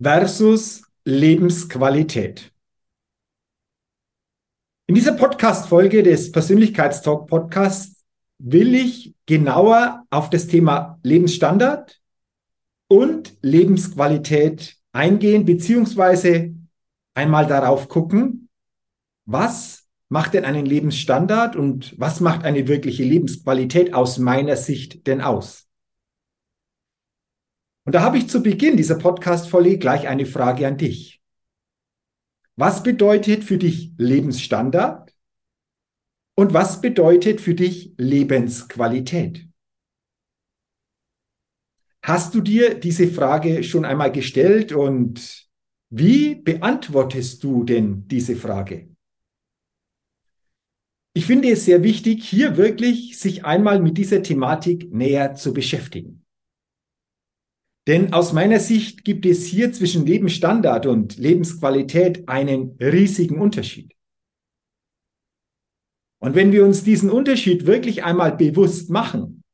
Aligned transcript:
versus 0.00 0.82
Lebensqualität. 1.04 2.52
In 4.88 4.94
dieser 4.94 5.12
Podcast-Folge 5.12 6.02
des 6.02 6.30
Persönlichkeitstalk 6.30 7.26
Podcasts 7.26 8.04
will 8.38 8.74
ich 8.74 9.14
genauer 9.26 10.04
auf 10.10 10.30
das 10.30 10.46
Thema 10.46 10.98
Lebensstandard 11.02 12.00
und 12.88 13.36
Lebensqualität 13.42 14.76
eingehen, 14.92 15.44
beziehungsweise 15.44 16.54
einmal 17.14 17.46
darauf 17.46 17.88
gucken, 17.88 18.48
was 19.24 19.88
macht 20.08 20.34
denn 20.34 20.44
einen 20.44 20.66
Lebensstandard 20.66 21.56
und 21.56 21.98
was 21.98 22.20
macht 22.20 22.44
eine 22.44 22.68
wirkliche 22.68 23.02
Lebensqualität 23.02 23.92
aus 23.92 24.18
meiner 24.18 24.56
Sicht 24.56 25.06
denn 25.06 25.20
aus? 25.20 25.65
Und 27.86 27.94
da 27.94 28.02
habe 28.02 28.18
ich 28.18 28.28
zu 28.28 28.42
Beginn 28.42 28.76
dieser 28.76 28.96
Podcast-Folge 28.96 29.78
gleich 29.78 30.08
eine 30.08 30.26
Frage 30.26 30.66
an 30.66 30.76
dich. 30.76 31.22
Was 32.56 32.82
bedeutet 32.82 33.44
für 33.44 33.58
dich 33.58 33.92
Lebensstandard? 33.96 35.14
Und 36.34 36.52
was 36.52 36.80
bedeutet 36.80 37.40
für 37.40 37.54
dich 37.54 37.94
Lebensqualität? 37.96 39.48
Hast 42.02 42.34
du 42.34 42.40
dir 42.40 42.74
diese 42.74 43.06
Frage 43.06 43.62
schon 43.62 43.84
einmal 43.84 44.10
gestellt 44.10 44.72
und 44.72 45.48
wie 45.88 46.34
beantwortest 46.34 47.44
du 47.44 47.62
denn 47.62 48.08
diese 48.08 48.34
Frage? 48.34 48.88
Ich 51.14 51.24
finde 51.24 51.50
es 51.50 51.64
sehr 51.64 51.84
wichtig, 51.84 52.24
hier 52.24 52.56
wirklich 52.56 53.16
sich 53.16 53.44
einmal 53.44 53.80
mit 53.80 53.96
dieser 53.96 54.24
Thematik 54.24 54.92
näher 54.92 55.34
zu 55.34 55.54
beschäftigen. 55.54 56.25
Denn 57.86 58.12
aus 58.12 58.32
meiner 58.32 58.58
Sicht 58.58 59.04
gibt 59.04 59.24
es 59.26 59.46
hier 59.46 59.72
zwischen 59.72 60.06
Lebensstandard 60.06 60.86
und 60.86 61.16
Lebensqualität 61.18 62.28
einen 62.28 62.76
riesigen 62.80 63.40
Unterschied. 63.40 63.94
Und 66.18 66.34
wenn 66.34 66.50
wir 66.50 66.64
uns 66.64 66.82
diesen 66.82 67.10
Unterschied 67.10 67.66
wirklich 67.66 68.02
einmal 68.02 68.36
bewusst 68.36 68.90
machen, 68.90 69.44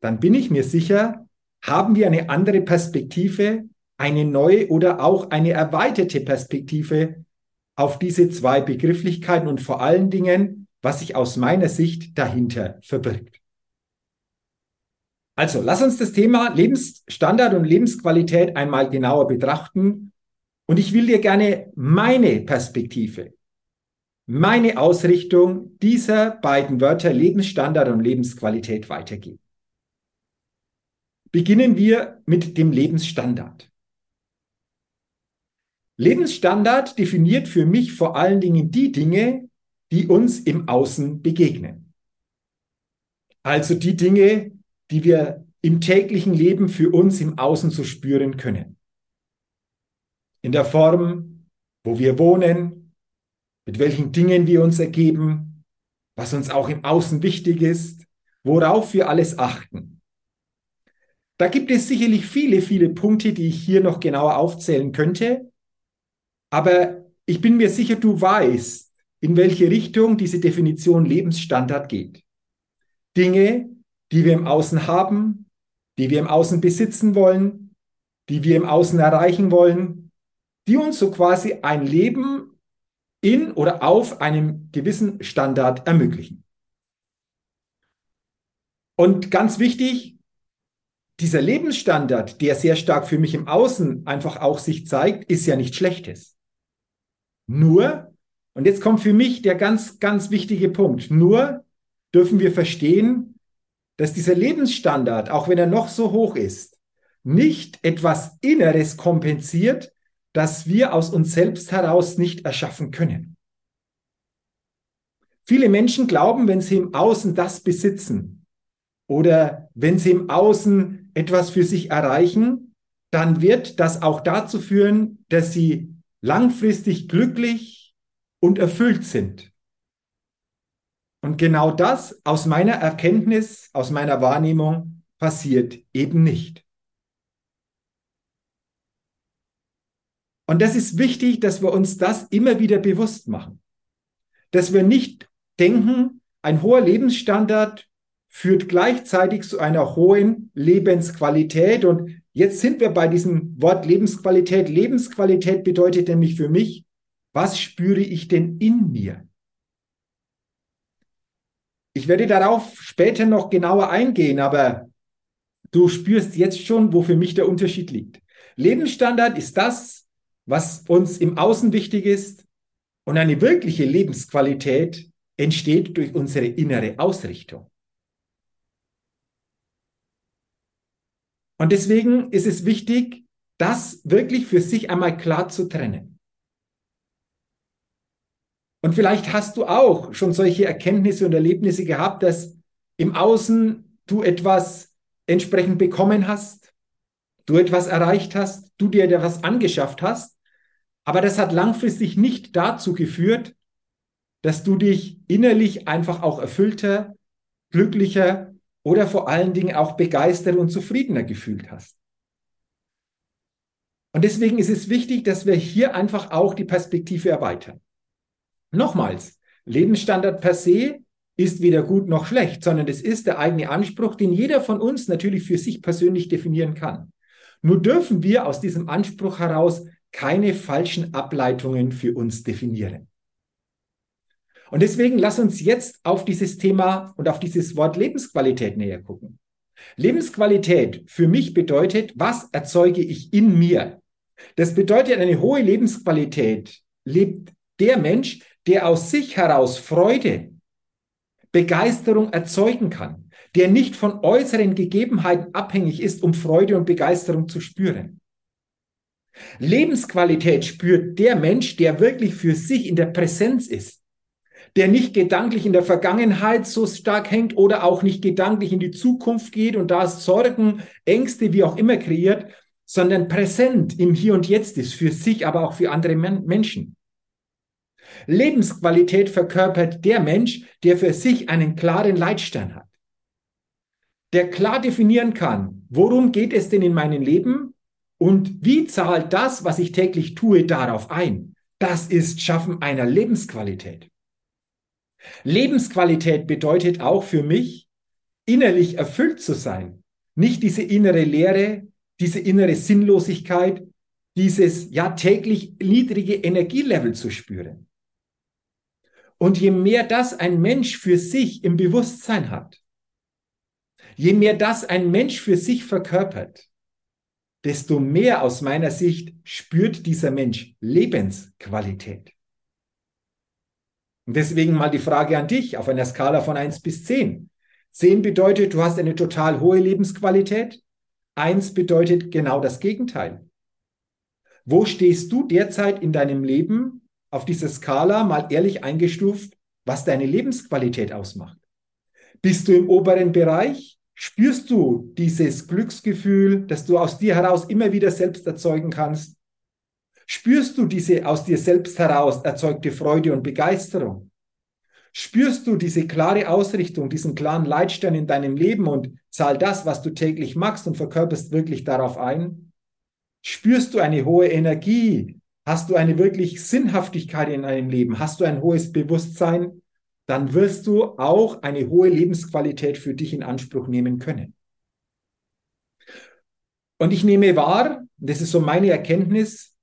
dann 0.00 0.20
bin 0.20 0.32
ich 0.32 0.50
mir 0.50 0.64
sicher, 0.64 1.28
haben 1.62 1.96
wir 1.96 2.06
eine 2.06 2.30
andere 2.30 2.62
Perspektive, 2.62 3.68
eine 3.98 4.24
neue 4.24 4.68
oder 4.68 5.02
auch 5.02 5.30
eine 5.30 5.50
erweiterte 5.50 6.20
Perspektive 6.20 7.24
auf 7.76 7.98
diese 7.98 8.30
zwei 8.30 8.60
Begrifflichkeiten 8.60 9.48
und 9.48 9.60
vor 9.60 9.82
allen 9.82 10.08
Dingen, 10.08 10.68
was 10.82 11.00
sich 11.00 11.16
aus 11.16 11.36
meiner 11.36 11.68
Sicht 11.68 12.16
dahinter 12.16 12.78
verbirgt. 12.82 13.37
Also, 15.38 15.62
lass 15.62 15.82
uns 15.82 15.98
das 15.98 16.10
Thema 16.10 16.52
Lebensstandard 16.52 17.54
und 17.54 17.62
Lebensqualität 17.62 18.56
einmal 18.56 18.90
genauer 18.90 19.28
betrachten. 19.28 20.12
Und 20.66 20.80
ich 20.80 20.92
will 20.92 21.06
dir 21.06 21.20
gerne 21.20 21.70
meine 21.76 22.40
Perspektive, 22.40 23.34
meine 24.26 24.80
Ausrichtung 24.80 25.78
dieser 25.78 26.32
beiden 26.32 26.80
Wörter 26.80 27.12
Lebensstandard 27.12 27.88
und 27.88 28.00
Lebensqualität 28.00 28.88
weitergeben. 28.88 29.38
Beginnen 31.30 31.76
wir 31.76 32.20
mit 32.26 32.58
dem 32.58 32.72
Lebensstandard. 32.72 33.70
Lebensstandard 35.98 36.98
definiert 36.98 37.46
für 37.46 37.64
mich 37.64 37.92
vor 37.92 38.16
allen 38.16 38.40
Dingen 38.40 38.72
die 38.72 38.90
Dinge, 38.90 39.48
die 39.92 40.08
uns 40.08 40.40
im 40.40 40.68
Außen 40.68 41.22
begegnen. 41.22 41.94
Also 43.44 43.76
die 43.76 43.94
Dinge, 43.94 44.57
die 44.90 45.04
wir 45.04 45.46
im 45.60 45.80
täglichen 45.80 46.34
Leben 46.34 46.68
für 46.68 46.90
uns 46.90 47.20
im 47.20 47.38
Außen 47.38 47.70
so 47.70 47.84
spüren 47.84 48.36
können. 48.36 48.76
In 50.42 50.52
der 50.52 50.64
Form, 50.64 51.46
wo 51.84 51.98
wir 51.98 52.18
wohnen, 52.18 52.94
mit 53.66 53.78
welchen 53.78 54.12
Dingen 54.12 54.46
wir 54.46 54.62
uns 54.62 54.78
ergeben, 54.78 55.64
was 56.16 56.32
uns 56.32 56.50
auch 56.50 56.68
im 56.68 56.84
Außen 56.84 57.22
wichtig 57.22 57.60
ist, 57.60 58.04
worauf 58.44 58.94
wir 58.94 59.08
alles 59.08 59.38
achten. 59.38 60.00
Da 61.38 61.48
gibt 61.48 61.70
es 61.70 61.86
sicherlich 61.86 62.26
viele, 62.26 62.60
viele 62.62 62.88
Punkte, 62.88 63.32
die 63.32 63.48
ich 63.48 63.62
hier 63.62 63.80
noch 63.80 64.00
genauer 64.00 64.36
aufzählen 64.36 64.90
könnte. 64.92 65.52
Aber 66.50 67.06
ich 67.26 67.40
bin 67.40 67.56
mir 67.56 67.68
sicher, 67.68 67.96
du 67.96 68.20
weißt, 68.20 68.92
in 69.20 69.36
welche 69.36 69.70
Richtung 69.70 70.16
diese 70.16 70.40
Definition 70.40 71.04
Lebensstandard 71.04 71.88
geht. 71.88 72.24
Dinge, 73.16 73.68
die 74.12 74.24
wir 74.24 74.32
im 74.32 74.46
Außen 74.46 74.86
haben, 74.86 75.46
die 75.98 76.10
wir 76.10 76.18
im 76.18 76.28
Außen 76.28 76.60
besitzen 76.60 77.14
wollen, 77.14 77.74
die 78.28 78.44
wir 78.44 78.56
im 78.56 78.66
Außen 78.66 78.98
erreichen 78.98 79.50
wollen, 79.50 80.10
die 80.66 80.76
uns 80.76 80.98
so 80.98 81.10
quasi 81.10 81.58
ein 81.62 81.86
Leben 81.86 82.58
in 83.20 83.52
oder 83.52 83.82
auf 83.82 84.20
einem 84.20 84.70
gewissen 84.70 85.22
Standard 85.22 85.86
ermöglichen. 85.86 86.44
Und 88.96 89.30
ganz 89.30 89.58
wichtig, 89.58 90.18
dieser 91.20 91.40
Lebensstandard, 91.40 92.40
der 92.40 92.54
sehr 92.54 92.76
stark 92.76 93.08
für 93.08 93.18
mich 93.18 93.34
im 93.34 93.48
Außen 93.48 94.06
einfach 94.06 94.36
auch 94.36 94.58
sich 94.58 94.86
zeigt, 94.86 95.30
ist 95.30 95.46
ja 95.46 95.56
nichts 95.56 95.76
Schlechtes. 95.76 96.36
Nur, 97.48 98.14
und 98.54 98.66
jetzt 98.66 98.80
kommt 98.80 99.00
für 99.00 99.12
mich 99.12 99.42
der 99.42 99.54
ganz, 99.54 99.98
ganz 99.98 100.30
wichtige 100.30 100.68
Punkt, 100.68 101.10
nur 101.10 101.64
dürfen 102.14 102.38
wir 102.38 102.52
verstehen, 102.52 103.37
dass 103.98 104.14
dieser 104.14 104.34
Lebensstandard, 104.34 105.30
auch 105.30 105.48
wenn 105.48 105.58
er 105.58 105.66
noch 105.66 105.88
so 105.88 106.12
hoch 106.12 106.36
ist, 106.36 106.78
nicht 107.24 107.78
etwas 107.82 108.38
Inneres 108.40 108.96
kompensiert, 108.96 109.92
das 110.32 110.66
wir 110.66 110.94
aus 110.94 111.10
uns 111.10 111.32
selbst 111.32 111.72
heraus 111.72 112.16
nicht 112.16 112.44
erschaffen 112.44 112.90
können. 112.90 113.36
Viele 115.42 115.68
Menschen 115.68 116.06
glauben, 116.06 116.46
wenn 116.46 116.60
sie 116.60 116.76
im 116.76 116.94
Außen 116.94 117.34
das 117.34 117.60
besitzen 117.60 118.46
oder 119.08 119.68
wenn 119.74 119.98
sie 119.98 120.12
im 120.12 120.30
Außen 120.30 121.10
etwas 121.14 121.50
für 121.50 121.64
sich 121.64 121.90
erreichen, 121.90 122.74
dann 123.10 123.40
wird 123.40 123.80
das 123.80 124.02
auch 124.02 124.20
dazu 124.20 124.60
führen, 124.60 125.24
dass 125.28 125.52
sie 125.52 125.94
langfristig 126.20 127.08
glücklich 127.08 127.94
und 128.40 128.58
erfüllt 128.58 129.04
sind. 129.04 129.50
Und 131.20 131.36
genau 131.36 131.72
das 131.72 132.20
aus 132.24 132.46
meiner 132.46 132.74
Erkenntnis, 132.74 133.70
aus 133.72 133.90
meiner 133.90 134.20
Wahrnehmung 134.20 135.02
passiert 135.18 135.78
eben 135.92 136.22
nicht. 136.22 136.64
Und 140.46 140.62
das 140.62 140.76
ist 140.76 140.96
wichtig, 140.96 141.40
dass 141.40 141.60
wir 141.60 141.72
uns 141.72 141.98
das 141.98 142.22
immer 142.24 142.58
wieder 142.58 142.78
bewusst 142.78 143.28
machen. 143.28 143.60
Dass 144.50 144.72
wir 144.72 144.82
nicht 144.82 145.28
denken, 145.58 146.22
ein 146.40 146.62
hoher 146.62 146.80
Lebensstandard 146.80 147.86
führt 148.28 148.68
gleichzeitig 148.68 149.42
zu 149.42 149.58
einer 149.58 149.96
hohen 149.96 150.50
Lebensqualität. 150.54 151.84
Und 151.84 152.22
jetzt 152.32 152.60
sind 152.60 152.80
wir 152.80 152.90
bei 152.90 153.08
diesem 153.08 153.60
Wort 153.60 153.84
Lebensqualität. 153.84 154.70
Lebensqualität 154.70 155.64
bedeutet 155.64 156.08
nämlich 156.08 156.36
für 156.36 156.48
mich, 156.48 156.86
was 157.34 157.60
spüre 157.60 158.00
ich 158.00 158.28
denn 158.28 158.58
in 158.58 158.90
mir? 158.90 159.27
Ich 161.98 162.06
werde 162.06 162.28
darauf 162.28 162.80
später 162.80 163.26
noch 163.26 163.50
genauer 163.50 163.90
eingehen, 163.90 164.38
aber 164.38 164.88
du 165.72 165.88
spürst 165.88 166.36
jetzt 166.36 166.64
schon, 166.64 166.92
wo 166.92 167.02
für 167.02 167.16
mich 167.16 167.34
der 167.34 167.48
Unterschied 167.48 167.90
liegt. 167.90 168.22
Lebensstandard 168.54 169.36
ist 169.36 169.56
das, 169.56 170.06
was 170.46 170.84
uns 170.86 171.18
im 171.18 171.38
Außen 171.38 171.72
wichtig 171.72 172.06
ist. 172.06 172.46
Und 173.04 173.18
eine 173.18 173.40
wirkliche 173.40 173.84
Lebensqualität 173.84 175.10
entsteht 175.36 175.96
durch 175.96 176.14
unsere 176.14 176.46
innere 176.46 177.00
Ausrichtung. 177.00 177.68
Und 181.56 181.72
deswegen 181.72 182.30
ist 182.30 182.46
es 182.46 182.64
wichtig, 182.64 183.24
das 183.56 184.02
wirklich 184.04 184.46
für 184.46 184.60
sich 184.60 184.88
einmal 184.88 185.16
klar 185.16 185.48
zu 185.48 185.68
trennen. 185.68 186.07
Und 188.80 188.94
vielleicht 188.94 189.32
hast 189.32 189.56
du 189.56 189.66
auch 189.66 190.14
schon 190.14 190.32
solche 190.32 190.64
Erkenntnisse 190.64 191.26
und 191.26 191.34
Erlebnisse 191.34 191.84
gehabt, 191.84 192.22
dass 192.22 192.56
im 192.96 193.14
Außen 193.14 193.98
du 194.06 194.22
etwas 194.22 194.94
entsprechend 195.26 195.78
bekommen 195.78 196.28
hast, 196.28 196.72
du 197.46 197.56
etwas 197.56 197.86
erreicht 197.86 198.34
hast, 198.34 198.72
du 198.78 198.88
dir 198.88 199.04
etwas 199.04 199.42
angeschafft 199.42 200.02
hast, 200.02 200.36
aber 201.04 201.20
das 201.20 201.38
hat 201.38 201.52
langfristig 201.52 202.16
nicht 202.16 202.54
dazu 202.54 202.92
geführt, 202.92 203.54
dass 204.42 204.62
du 204.62 204.76
dich 204.76 205.20
innerlich 205.26 205.88
einfach 205.88 206.22
auch 206.22 206.38
erfüllter, 206.38 207.16
glücklicher 207.70 208.54
oder 208.82 209.06
vor 209.06 209.28
allen 209.28 209.54
Dingen 209.54 209.74
auch 209.74 209.96
begeistert 209.96 210.56
und 210.56 210.70
zufriedener 210.70 211.24
gefühlt 211.24 211.70
hast. 211.70 211.96
Und 214.12 214.22
deswegen 214.24 214.58
ist 214.58 214.70
es 214.70 214.88
wichtig, 214.88 215.24
dass 215.24 215.46
wir 215.46 215.54
hier 215.54 215.94
einfach 215.94 216.30
auch 216.30 216.54
die 216.54 216.64
Perspektive 216.64 217.30
erweitern. 217.30 217.80
Nochmals, 218.70 219.38
Lebensstandard 219.64 220.40
per 220.40 220.54
se 220.54 220.98
ist 221.36 221.62
weder 221.62 221.82
gut 221.82 222.08
noch 222.08 222.26
schlecht, 222.26 222.64
sondern 222.64 222.88
es 222.88 223.00
ist 223.00 223.26
der 223.26 223.38
eigene 223.38 223.70
Anspruch, 223.70 224.16
den 224.16 224.32
jeder 224.32 224.60
von 224.60 224.80
uns 224.80 225.08
natürlich 225.08 225.44
für 225.44 225.58
sich 225.58 225.82
persönlich 225.82 226.28
definieren 226.28 226.74
kann. 226.74 227.12
Nur 227.62 227.80
dürfen 227.80 228.22
wir 228.22 228.46
aus 228.46 228.60
diesem 228.60 228.88
Anspruch 228.88 229.38
heraus 229.38 229.84
keine 230.12 230.54
falschen 230.54 231.14
Ableitungen 231.14 231.92
für 231.92 232.14
uns 232.14 232.42
definieren. 232.42 233.08
Und 234.70 234.82
deswegen 234.82 235.18
lass 235.18 235.38
uns 235.38 235.60
jetzt 235.60 236.00
auf 236.02 236.24
dieses 236.24 236.58
Thema 236.58 237.14
und 237.16 237.28
auf 237.28 237.40
dieses 237.40 237.76
Wort 237.76 237.96
Lebensqualität 237.96 238.76
näher 238.76 239.00
gucken. 239.00 239.38
Lebensqualität 239.96 241.04
für 241.06 241.28
mich 241.28 241.54
bedeutet, 241.54 242.12
was 242.16 242.48
erzeuge 242.52 243.00
ich 243.00 243.32
in 243.32 243.58
mir? 243.58 244.02
Das 244.56 244.74
bedeutet, 244.74 245.18
eine 245.18 245.40
hohe 245.40 245.62
Lebensqualität 245.62 246.80
lebt 247.04 247.52
der 247.80 247.96
Mensch, 247.98 248.40
der 248.66 248.86
aus 248.86 249.10
sich 249.10 249.36
heraus 249.36 249.78
Freude, 249.78 250.52
Begeisterung 251.52 252.32
erzeugen 252.32 252.90
kann, 252.90 253.30
der 253.54 253.68
nicht 253.68 253.96
von 253.96 254.20
äußeren 254.22 254.74
Gegebenheiten 254.74 255.54
abhängig 255.54 256.02
ist, 256.02 256.22
um 256.22 256.34
Freude 256.34 256.76
und 256.76 256.84
Begeisterung 256.84 257.48
zu 257.48 257.60
spüren. 257.60 258.20
Lebensqualität 259.58 260.64
spürt 260.64 261.18
der 261.18 261.36
Mensch, 261.36 261.76
der 261.76 262.00
wirklich 262.00 262.34
für 262.34 262.54
sich 262.54 262.86
in 262.86 262.96
der 262.96 263.06
Präsenz 263.06 263.66
ist, 263.68 264.02
der 264.76 264.88
nicht 264.88 265.14
gedanklich 265.14 265.64
in 265.64 265.72
der 265.72 265.82
Vergangenheit 265.82 266.66
so 266.66 266.86
stark 266.86 267.30
hängt 267.30 267.56
oder 267.56 267.84
auch 267.84 268.02
nicht 268.02 268.22
gedanklich 268.22 268.72
in 268.72 268.80
die 268.80 268.90
Zukunft 268.90 269.52
geht 269.52 269.76
und 269.76 269.90
da 269.90 270.06
Sorgen, 270.06 270.82
Ängste, 271.04 271.52
wie 271.52 271.64
auch 271.64 271.76
immer 271.76 271.96
kreiert, 271.96 272.52
sondern 272.84 273.28
präsent 273.28 273.98
im 273.98 274.14
Hier 274.14 274.34
und 274.34 274.48
Jetzt 274.48 274.76
ist, 274.78 274.94
für 274.94 275.12
sich, 275.12 275.46
aber 275.46 275.66
auch 275.66 275.74
für 275.74 275.90
andere 275.90 276.16
Menschen. 276.16 276.96
Lebensqualität 278.26 279.30
verkörpert 279.30 280.04
der 280.04 280.20
Mensch, 280.20 280.62
der 280.82 280.96
für 280.96 281.12
sich 281.12 281.48
einen 281.48 281.76
klaren 281.76 282.16
Leitstern 282.16 282.74
hat, 282.74 282.88
der 284.32 284.50
klar 284.50 284.80
definieren 284.80 285.34
kann, 285.34 285.86
worum 285.88 286.32
geht 286.32 286.52
es 286.52 286.68
denn 286.68 286.82
in 286.82 286.94
meinem 286.94 287.22
Leben 287.22 287.74
und 288.18 288.64
wie 288.64 288.86
zahlt 288.86 289.32
das, 289.32 289.64
was 289.64 289.78
ich 289.78 289.92
täglich 289.92 290.34
tue, 290.34 290.64
darauf 290.64 291.10
ein. 291.10 291.54
Das 291.78 292.08
ist 292.08 292.40
Schaffen 292.40 292.82
einer 292.82 293.06
Lebensqualität. 293.06 294.10
Lebensqualität 295.44 296.46
bedeutet 296.46 297.00
auch 297.00 297.24
für 297.24 297.42
mich, 297.42 297.88
innerlich 298.44 298.98
erfüllt 298.98 299.40
zu 299.40 299.54
sein. 299.54 300.02
Nicht 300.34 300.62
diese 300.62 300.82
innere 300.82 301.22
Leere, 301.22 301.88
diese 302.20 302.40
innere 302.40 302.74
Sinnlosigkeit, 302.74 303.86
dieses 304.36 304.90
ja 304.90 305.10
täglich 305.10 305.74
niedrige 305.80 306.34
Energielevel 306.34 307.14
zu 307.14 307.30
spüren. 307.30 307.87
Und 309.38 309.58
je 309.58 309.70
mehr 309.70 310.02
das 310.02 310.34
ein 310.38 310.60
Mensch 310.60 310.98
für 310.98 311.16
sich 311.16 311.62
im 311.64 311.76
Bewusstsein 311.76 312.50
hat, 312.50 312.80
je 314.16 314.32
mehr 314.32 314.54
das 314.54 314.84
ein 314.84 315.10
Mensch 315.10 315.40
für 315.40 315.56
sich 315.56 315.84
verkörpert, 315.84 316.68
desto 317.64 318.00
mehr 318.00 318.42
aus 318.42 318.62
meiner 318.62 318.90
Sicht 318.90 319.34
spürt 319.44 320.06
dieser 320.06 320.30
Mensch 320.30 320.74
Lebensqualität. 320.80 322.32
Und 324.26 324.36
deswegen 324.36 324.74
mal 324.74 324.90
die 324.90 324.98
Frage 324.98 325.38
an 325.38 325.48
dich 325.48 325.76
auf 325.76 325.88
einer 325.88 326.04
Skala 326.04 326.40
von 326.40 326.56
1 326.56 326.80
bis 326.80 327.04
10. 327.04 327.48
10 327.92 328.22
bedeutet, 328.22 328.74
du 328.74 328.82
hast 328.82 328.98
eine 328.98 329.14
total 329.14 329.60
hohe 329.60 329.78
Lebensqualität. 329.78 330.82
1 331.34 331.74
bedeutet 331.74 332.30
genau 332.30 332.60
das 332.60 332.80
Gegenteil. 332.80 333.48
Wo 334.64 334.84
stehst 334.84 335.32
du 335.32 335.46
derzeit 335.46 336.02
in 336.02 336.12
deinem 336.12 336.44
Leben 336.44 337.07
auf 337.30 337.44
dieser 337.44 337.68
Skala 337.68 338.24
mal 338.24 338.46
ehrlich 338.50 338.84
eingestuft, 338.84 339.56
was 339.84 340.04
deine 340.04 340.26
Lebensqualität 340.26 341.12
ausmacht? 341.12 341.58
Bist 342.42 342.68
du 342.68 342.72
im 342.72 342.88
oberen 342.88 343.32
Bereich? 343.32 343.98
Spürst 344.14 344.68
du 344.70 345.12
dieses 345.16 345.66
Glücksgefühl, 345.66 346.66
das 346.66 346.84
du 346.84 346.98
aus 346.98 347.18
dir 347.18 347.34
heraus 347.34 347.64
immer 347.66 347.92
wieder 347.92 348.10
selbst 348.10 348.46
erzeugen 348.46 348.90
kannst? 348.90 349.36
Spürst 350.26 350.76
du 350.76 350.86
diese 350.86 351.24
aus 351.26 351.44
dir 351.44 351.56
selbst 351.56 351.98
heraus 351.98 352.42
erzeugte 352.42 352.92
Freude 352.92 353.32
und 353.32 353.42
Begeisterung? 353.42 354.30
Spürst 355.12 355.66
du 355.66 355.76
diese 355.76 356.06
klare 356.06 356.48
Ausrichtung, 356.48 357.08
diesen 357.08 357.34
klaren 357.34 357.64
Leitstern 357.64 358.14
in 358.14 358.26
deinem 358.26 358.56
Leben 358.56 358.86
und 358.86 359.18
zahl 359.30 359.56
das, 359.56 359.86
was 359.86 360.02
du 360.02 360.10
täglich 360.10 360.54
machst 360.54 360.86
und 360.86 360.96
verkörperst 360.96 361.50
wirklich 361.50 361.84
darauf 361.84 362.18
ein? 362.18 362.72
Spürst 363.42 363.94
du 363.94 364.00
eine 364.00 364.24
hohe 364.24 364.48
Energie? 364.48 365.37
Hast 365.68 365.90
du 365.90 365.96
eine 365.96 366.16
wirklich 366.16 366.64
Sinnhaftigkeit 366.64 367.50
in 367.50 367.60
deinem 367.60 367.90
Leben? 367.90 368.18
Hast 368.18 368.40
du 368.40 368.46
ein 368.46 368.62
hohes 368.62 368.90
Bewusstsein? 368.90 369.82
Dann 370.24 370.54
wirst 370.54 370.86
du 370.86 371.18
auch 371.18 371.60
eine 371.60 371.90
hohe 371.90 372.08
Lebensqualität 372.08 372.96
für 372.96 373.12
dich 373.12 373.34
in 373.34 373.42
Anspruch 373.42 373.86
nehmen 373.86 374.18
können. 374.18 374.54
Und 376.96 377.12
ich 377.12 377.22
nehme 377.22 377.54
wahr, 377.54 378.02
das 378.16 378.40
ist 378.40 378.50
so 378.50 378.60
meine 378.60 378.88
Erkenntnis, 378.88 379.76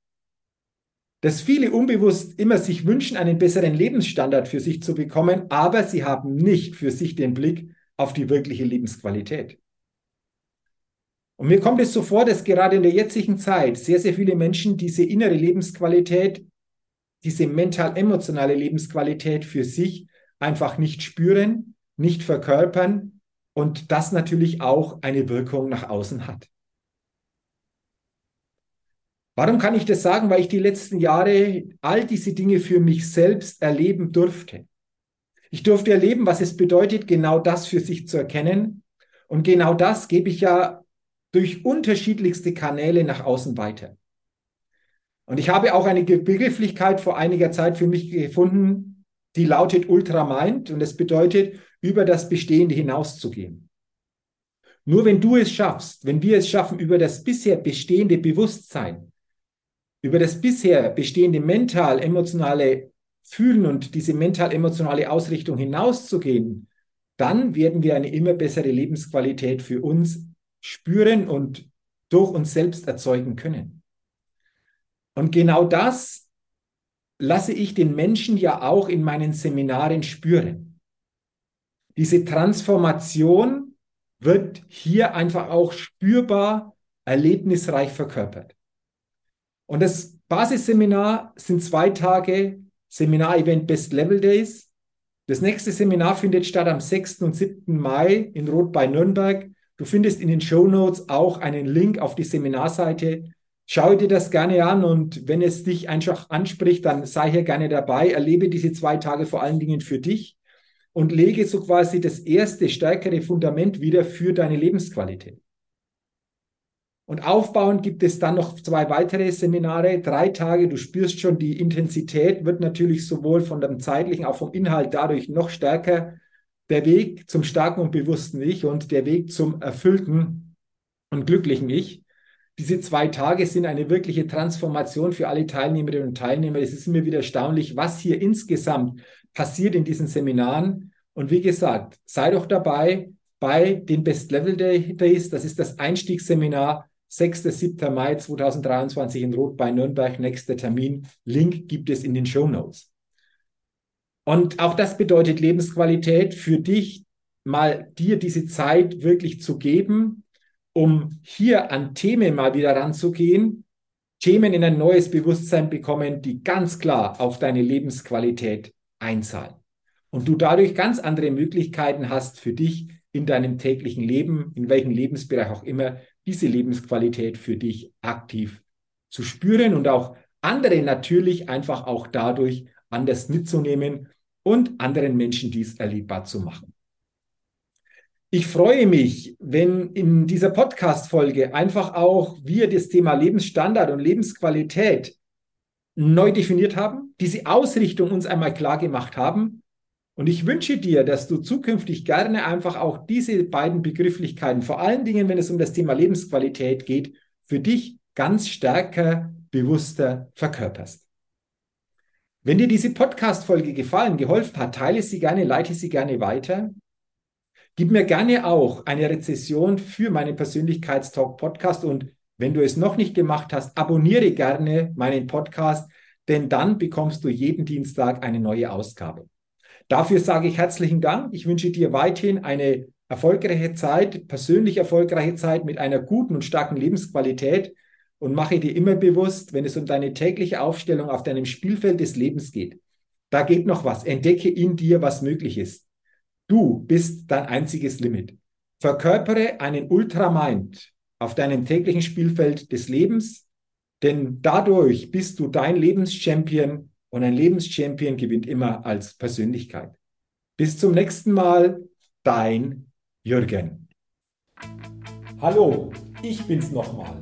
dass 1.21 1.41
viele 1.41 1.69
unbewusst 1.69 2.39
immer 2.39 2.57
sich 2.57 2.87
wünschen, 2.87 3.15
einen 3.15 3.37
besseren 3.37 3.75
Lebensstandard 3.75 4.47
für 4.47 4.59
sich 4.59 4.81
zu 4.81 4.95
bekommen, 4.95 5.45
aber 5.51 5.83
sie 5.83 6.03
haben 6.03 6.33
nicht 6.33 6.75
für 6.75 6.89
sich 6.89 7.13
den 7.13 7.35
Blick 7.35 7.69
auf 7.95 8.13
die 8.13 8.27
wirkliche 8.27 8.63
Lebensqualität. 8.63 9.59
Und 11.37 11.49
mir 11.49 11.59
kommt 11.59 11.81
es 11.81 11.91
so 11.91 12.01
vor, 12.01 12.23
dass 12.25 12.43
gerade 12.43 12.77
in 12.77 12.83
der 12.83 12.93
jetzigen 12.93 13.37
Zeit 13.37 13.77
sehr, 13.77 13.99
sehr 13.99 14.13
viele 14.13 14.35
Menschen 14.35 14.77
diese 14.77 15.03
innere 15.03 15.33
Lebensqualität, 15.33 16.45
diese 17.23 17.47
mental-emotionale 17.47 18.55
Lebensqualität 18.55 19.43
für 19.43 19.63
sich 19.63 20.07
einfach 20.39 20.77
nicht 20.77 21.01
spüren, 21.01 21.75
nicht 21.97 22.23
verkörpern 22.23 23.19
und 23.53 23.91
das 23.91 24.11
natürlich 24.11 24.61
auch 24.61 25.01
eine 25.01 25.27
Wirkung 25.27 25.69
nach 25.69 25.89
außen 25.89 26.27
hat. 26.27 26.47
Warum 29.37 29.57
kann 29.57 29.75
ich 29.75 29.83
das 29.83 30.01
sagen? 30.01 30.29
Weil 30.29 30.41
ich 30.41 30.47
die 30.47 30.59
letzten 30.59 30.99
Jahre 30.99 31.63
all 31.81 32.05
diese 32.05 32.33
Dinge 32.33 32.59
für 32.61 32.79
mich 32.79 33.11
selbst 33.11 33.61
erleben 33.61 34.13
durfte. 34.13 34.65
Ich 35.51 35.63
durfte 35.63 35.91
erleben, 35.91 36.25
was 36.25 36.39
es 36.39 36.55
bedeutet, 36.55 37.07
genau 37.07 37.39
das 37.39 37.67
für 37.67 37.81
sich 37.81 38.07
zu 38.07 38.17
erkennen. 38.17 38.83
Und 39.27 39.43
genau 39.43 39.73
das 39.73 40.07
gebe 40.07 40.29
ich 40.29 40.39
ja 40.41 40.84
durch 41.35 41.65
unterschiedlichste 41.65 42.53
Kanäle 42.53 43.03
nach 43.03 43.23
außen 43.23 43.57
weiter. 43.57 43.97
Und 45.25 45.39
ich 45.39 45.49
habe 45.49 45.73
auch 45.73 45.85
eine 45.85 46.03
Begrifflichkeit 46.03 47.01
vor 47.01 47.17
einiger 47.17 47.51
Zeit 47.51 47.77
für 47.77 47.87
mich 47.87 48.09
gefunden, 48.09 49.05
die 49.35 49.45
lautet 49.45 49.89
Ultramind 49.89 50.71
und 50.71 50.81
es 50.81 50.95
bedeutet, 50.95 51.59
über 51.81 52.05
das 52.05 52.29
Bestehende 52.29 52.73
hinauszugehen. 52.73 53.69
Nur 54.85 55.03
wenn 55.03 55.19
du 55.19 55.35
es 55.35 55.51
schaffst, 55.51 56.05
wenn 56.05 56.21
wir 56.21 56.37
es 56.37 56.47
schaffen, 56.47 56.79
über 56.79 56.97
das 56.97 57.23
bisher 57.23 57.57
bestehende 57.57 58.17
Bewusstsein 58.17 59.11
über 60.05 60.19
das 60.19 60.39
bisher 60.39 60.91
bestehende 60.91 61.39
mental-emotionale 61.39 62.91
Fühlen 63.23 63.65
und 63.65 63.95
diese 63.95 64.13
mental-emotionale 64.13 65.09
Ausrichtung 65.09 65.57
hinauszugehen, 65.57 66.67
dann 67.17 67.55
werden 67.55 67.81
wir 67.81 67.95
eine 67.95 68.13
immer 68.13 68.35
bessere 68.35 68.69
Lebensqualität 68.69 69.63
für 69.63 69.81
uns 69.81 70.24
spüren 70.65 71.29
und 71.29 71.69
durch 72.09 72.31
uns 72.31 72.53
selbst 72.53 72.87
erzeugen 72.87 73.35
können. 73.35 73.83
Und 75.13 75.31
genau 75.31 75.63
das 75.65 76.27
lasse 77.19 77.53
ich 77.53 77.75
den 77.75 77.93
Menschen 77.93 78.35
ja 78.35 78.61
auch 78.63 78.89
in 78.89 79.03
meinen 79.03 79.31
Seminaren 79.31 80.01
spüren. 80.01 80.79
Diese 81.97 82.25
Transformation 82.25 83.75
wird 84.19 84.63
hier 84.67 85.13
einfach 85.13 85.49
auch 85.49 85.71
spürbar, 85.71 86.75
erlebnisreich 87.05 87.91
verkörpert. 87.91 88.55
Und 89.67 89.81
das 89.81 90.17
Basisseminar 90.27 91.33
sind 91.35 91.63
zwei 91.63 91.91
Tage 91.91 92.59
Seminar-Event 92.89 93.67
Best 93.67 93.93
Level 93.93 94.19
Days. 94.19 94.71
Das 95.27 95.41
nächste 95.41 95.71
Seminar 95.71 96.15
findet 96.15 96.45
statt 96.47 96.67
am 96.67 96.81
6. 96.81 97.21
und 97.21 97.35
7. 97.35 97.77
Mai 97.79 98.15
in 98.33 98.47
Rot 98.47 98.71
bei 98.71 98.87
Nürnberg. 98.87 99.51
Du 99.77 99.85
findest 99.85 100.21
in 100.21 100.27
den 100.27 100.41
Show 100.41 100.67
Notes 100.67 101.09
auch 101.09 101.39
einen 101.39 101.65
Link 101.65 101.99
auf 101.99 102.15
die 102.15 102.23
Seminarseite. 102.23 103.25
Schau 103.65 103.95
dir 103.95 104.07
das 104.07 104.31
gerne 104.31 104.63
an 104.65 104.83
und 104.83 105.27
wenn 105.27 105.41
es 105.41 105.63
dich 105.63 105.89
einfach 105.89 106.29
anspricht, 106.29 106.85
dann 106.85 107.05
sei 107.05 107.31
hier 107.31 107.43
gerne 107.43 107.67
dabei. 107.67 108.11
Erlebe 108.11 108.47
diese 108.47 108.71
zwei 108.71 108.97
Tage 108.97 109.25
vor 109.25 109.41
allen 109.41 109.59
Dingen 109.59 109.81
für 109.81 109.99
dich 109.99 110.37
und 110.93 111.11
lege 111.11 111.45
so 111.45 111.61
quasi 111.61 111.99
das 111.99 112.19
erste 112.19 112.69
stärkere 112.69 113.21
Fundament 113.21 113.81
wieder 113.81 114.05
für 114.05 114.33
deine 114.33 114.55
Lebensqualität. 114.55 115.41
Und 117.07 117.27
aufbauend 117.27 117.83
gibt 117.83 118.01
es 118.01 118.17
dann 118.17 118.35
noch 118.35 118.55
zwei 118.55 118.89
weitere 118.89 119.31
Seminare, 119.31 119.99
drei 119.99 120.29
Tage. 120.29 120.67
Du 120.67 120.77
spürst 120.77 121.19
schon, 121.19 121.37
die 121.37 121.59
Intensität 121.59 122.45
wird 122.45 122.61
natürlich 122.61 123.07
sowohl 123.07 123.41
von 123.41 123.61
dem 123.61 123.79
zeitlichen, 123.79 124.25
auch 124.25 124.37
vom 124.37 124.53
Inhalt 124.53 124.93
dadurch 124.93 125.29
noch 125.29 125.49
stärker. 125.49 126.15
Der 126.69 126.85
Weg 126.85 127.29
zum 127.29 127.43
starken 127.43 127.81
und 127.81 127.91
bewussten 127.91 128.41
Ich 128.41 128.65
und 128.65 128.91
der 128.91 129.05
Weg 129.05 129.31
zum 129.31 129.61
erfüllten 129.61 130.55
und 131.11 131.25
glücklichen 131.25 131.69
Ich. 131.69 132.01
Diese 132.57 132.79
zwei 132.79 133.07
Tage 133.09 133.45
sind 133.45 133.65
eine 133.65 133.89
wirkliche 133.89 134.27
Transformation 134.27 135.11
für 135.11 135.27
alle 135.27 135.45
Teilnehmerinnen 135.45 136.09
und 136.09 136.17
Teilnehmer. 136.17 136.59
Es 136.59 136.73
ist 136.73 136.87
immer 136.87 137.05
wieder 137.05 137.17
erstaunlich, 137.17 137.75
was 137.75 137.99
hier 137.99 138.21
insgesamt 138.21 139.01
passiert 139.33 139.75
in 139.75 139.83
diesen 139.83 140.07
Seminaren. 140.07 140.93
Und 141.13 141.31
wie 141.31 141.41
gesagt, 141.41 141.99
sei 142.05 142.31
doch 142.31 142.45
dabei 142.45 143.11
bei 143.39 143.73
den 143.73 144.03
Best 144.03 144.31
Level 144.31 144.55
Days. 144.55 145.29
Das 145.29 145.43
ist 145.43 145.59
das 145.59 145.77
Einstiegsseminar 145.79 146.89
6. 147.09 147.43
7. 147.43 147.93
Mai 147.93 148.15
2023 148.15 149.21
in 149.21 149.33
Rot 149.33 149.57
bei 149.57 149.71
Nürnberg, 149.71 150.19
nächster 150.19 150.57
Termin. 150.57 151.07
Link 151.25 151.67
gibt 151.67 151.89
es 151.89 152.03
in 152.03 152.13
den 152.13 152.25
Show 152.25 152.47
Notes. 152.47 152.91
Und 154.25 154.59
auch 154.59 154.73
das 154.73 154.97
bedeutet 154.97 155.39
Lebensqualität 155.39 156.33
für 156.33 156.59
dich, 156.59 157.05
mal 157.45 157.91
dir 157.97 158.17
diese 158.17 158.47
Zeit 158.47 159.03
wirklich 159.03 159.41
zu 159.41 159.57
geben, 159.57 160.23
um 160.73 161.19
hier 161.23 161.71
an 161.71 161.93
Themen 161.93 162.35
mal 162.35 162.53
wieder 162.53 162.75
ranzugehen, 162.75 163.63
Themen 164.19 164.53
in 164.53 164.63
ein 164.63 164.77
neues 164.77 165.11
Bewusstsein 165.11 165.69
bekommen, 165.69 166.21
die 166.21 166.43
ganz 166.43 166.79
klar 166.79 167.21
auf 167.21 167.37
deine 167.37 167.61
Lebensqualität 167.61 168.73
einzahlen. 168.99 169.53
Und 170.09 170.27
du 170.27 170.35
dadurch 170.35 170.73
ganz 170.73 170.99
andere 170.99 171.29
Möglichkeiten 171.29 172.09
hast 172.09 172.39
für 172.39 172.53
dich 172.53 172.87
in 173.11 173.25
deinem 173.25 173.59
täglichen 173.59 174.03
Leben, 174.03 174.51
in 174.55 174.69
welchem 174.69 174.91
Lebensbereich 174.91 175.49
auch 175.49 175.63
immer, 175.63 175.97
diese 176.25 176.47
Lebensqualität 176.47 177.37
für 177.37 177.57
dich 177.57 177.93
aktiv 178.01 178.63
zu 179.09 179.21
spüren 179.21 179.75
und 179.75 179.87
auch 179.87 180.17
andere 180.41 180.81
natürlich 180.81 181.47
einfach 181.47 181.85
auch 181.85 182.07
dadurch 182.07 182.65
anders 182.89 183.29
mitzunehmen 183.29 184.09
und 184.45 184.79
anderen 184.79 185.17
Menschen 185.17 185.49
dies 185.49 185.75
erlebbar 185.79 186.23
zu 186.23 186.39
machen. 186.39 186.71
Ich 188.29 188.47
freue 188.47 188.85
mich, 188.85 189.35
wenn 189.39 189.91
in 189.93 190.27
dieser 190.27 190.49
Podcast-Folge 190.49 191.55
einfach 191.55 191.93
auch 191.93 192.37
wir 192.43 192.69
das 192.69 192.89
Thema 192.89 193.13
Lebensstandard 193.13 193.91
und 193.91 193.99
Lebensqualität 193.99 195.15
neu 195.95 196.31
definiert 196.31 196.75
haben, 196.75 197.15
diese 197.19 197.45
Ausrichtung 197.45 198.11
uns 198.11 198.25
einmal 198.25 198.53
klar 198.53 198.77
gemacht 198.77 199.17
haben 199.17 199.63
und 200.15 200.27
ich 200.27 200.45
wünsche 200.45 200.77
dir, 200.77 201.03
dass 201.03 201.27
du 201.27 201.37
zukünftig 201.37 202.05
gerne 202.05 202.45
einfach 202.45 202.75
auch 202.75 203.05
diese 203.05 203.43
beiden 203.43 203.81
Begrifflichkeiten, 203.81 204.61
vor 204.61 204.79
allen 204.79 205.05
Dingen, 205.05 205.27
wenn 205.27 205.37
es 205.37 205.49
um 205.49 205.57
das 205.57 205.73
Thema 205.73 205.93
Lebensqualität 205.93 206.85
geht, 206.85 207.15
für 207.43 207.59
dich 207.59 207.97
ganz 208.15 208.47
stärker, 208.47 209.33
bewusster 209.51 210.31
verkörperst. 210.35 211.04
Wenn 212.47 212.59
dir 212.59 212.67
diese 212.67 212.93
Podcast-Folge 212.93 213.73
gefallen, 213.73 214.17
geholfen 214.17 214.57
hat, 214.57 214.75
teile 214.75 215.01
sie 215.01 215.19
gerne, 215.19 215.43
leite 215.43 215.73
sie 215.73 215.89
gerne 215.89 216.19
weiter. 216.19 216.69
Gib 217.75 217.89
mir 217.89 218.03
gerne 218.03 218.45
auch 218.45 218.85
eine 218.85 219.09
Rezession 219.09 219.79
für 219.79 220.11
meinen 220.11 220.35
Persönlichkeitstalk 220.35 221.37
Podcast 221.37 221.83
und 221.83 222.11
wenn 222.37 222.53
du 222.53 222.61
es 222.61 222.77
noch 222.77 222.97
nicht 222.97 223.15
gemacht 223.15 223.51
hast, 223.51 223.75
abonniere 223.75 224.29
gerne 224.29 224.93
meinen 224.95 225.25
Podcast, 225.25 225.89
denn 226.27 226.47
dann 226.47 226.77
bekommst 226.77 227.23
du 227.23 227.29
jeden 227.29 227.65
Dienstag 227.65 228.23
eine 228.23 228.39
neue 228.39 228.71
Ausgabe. 228.71 229.27
Dafür 229.87 230.19
sage 230.19 230.47
ich 230.47 230.59
herzlichen 230.59 231.01
Dank. 231.01 231.33
Ich 231.33 231.47
wünsche 231.47 231.71
dir 231.71 231.93
weiterhin 231.93 232.43
eine 232.43 232.85
erfolgreiche 233.09 233.73
Zeit, 233.73 234.27
persönlich 234.27 234.77
erfolgreiche 234.77 235.33
Zeit 235.33 235.65
mit 235.65 235.79
einer 235.79 235.97
guten 235.97 236.35
und 236.35 236.45
starken 236.45 236.77
Lebensqualität 236.77 237.73
und 238.25 238.33
mache 238.33 238.59
dir 238.59 238.75
immer 238.75 238.95
bewusst, 238.95 239.53
wenn 239.53 239.65
es 239.65 239.77
um 239.77 239.85
deine 239.85 240.11
tägliche 240.11 240.59
Aufstellung 240.59 241.11
auf 241.11 241.21
deinem 241.21 241.45
Spielfeld 241.45 241.99
des 241.99 242.15
Lebens 242.15 242.51
geht, 242.51 242.81
da 243.29 243.43
geht 243.43 243.67
noch 243.67 243.85
was. 243.85 244.03
Entdecke 244.03 244.49
in 244.49 244.75
dir, 244.75 245.03
was 245.03 245.21
möglich 245.21 245.59
ist. 245.59 245.85
Du 246.47 246.79
bist 246.79 247.29
dein 247.29 247.45
einziges 247.45 247.99
Limit. 247.99 248.35
Verkörpere 248.79 249.61
einen 249.61 249.91
Ultramind 249.91 250.91
auf 251.19 251.35
deinem 251.35 251.65
täglichen 251.65 252.01
Spielfeld 252.01 252.71
des 252.71 252.89
Lebens, 252.89 253.47
denn 254.01 254.41
dadurch 254.41 255.11
bist 255.11 255.39
du 255.39 255.47
dein 255.47 255.75
Lebenschampion 255.75 256.89
und 257.11 257.23
ein 257.23 257.33
Lebenschampion 257.33 258.17
gewinnt 258.17 258.47
immer 258.47 258.87
als 258.87 259.13
Persönlichkeit. 259.13 259.93
Bis 260.57 260.79
zum 260.79 260.93
nächsten 260.93 261.31
Mal, 261.31 261.79
dein 262.23 262.91
Jürgen. 263.23 263.87
Hallo, 265.39 265.91
ich 266.23 266.41
bin's 266.47 266.71
nochmal. 266.71 267.21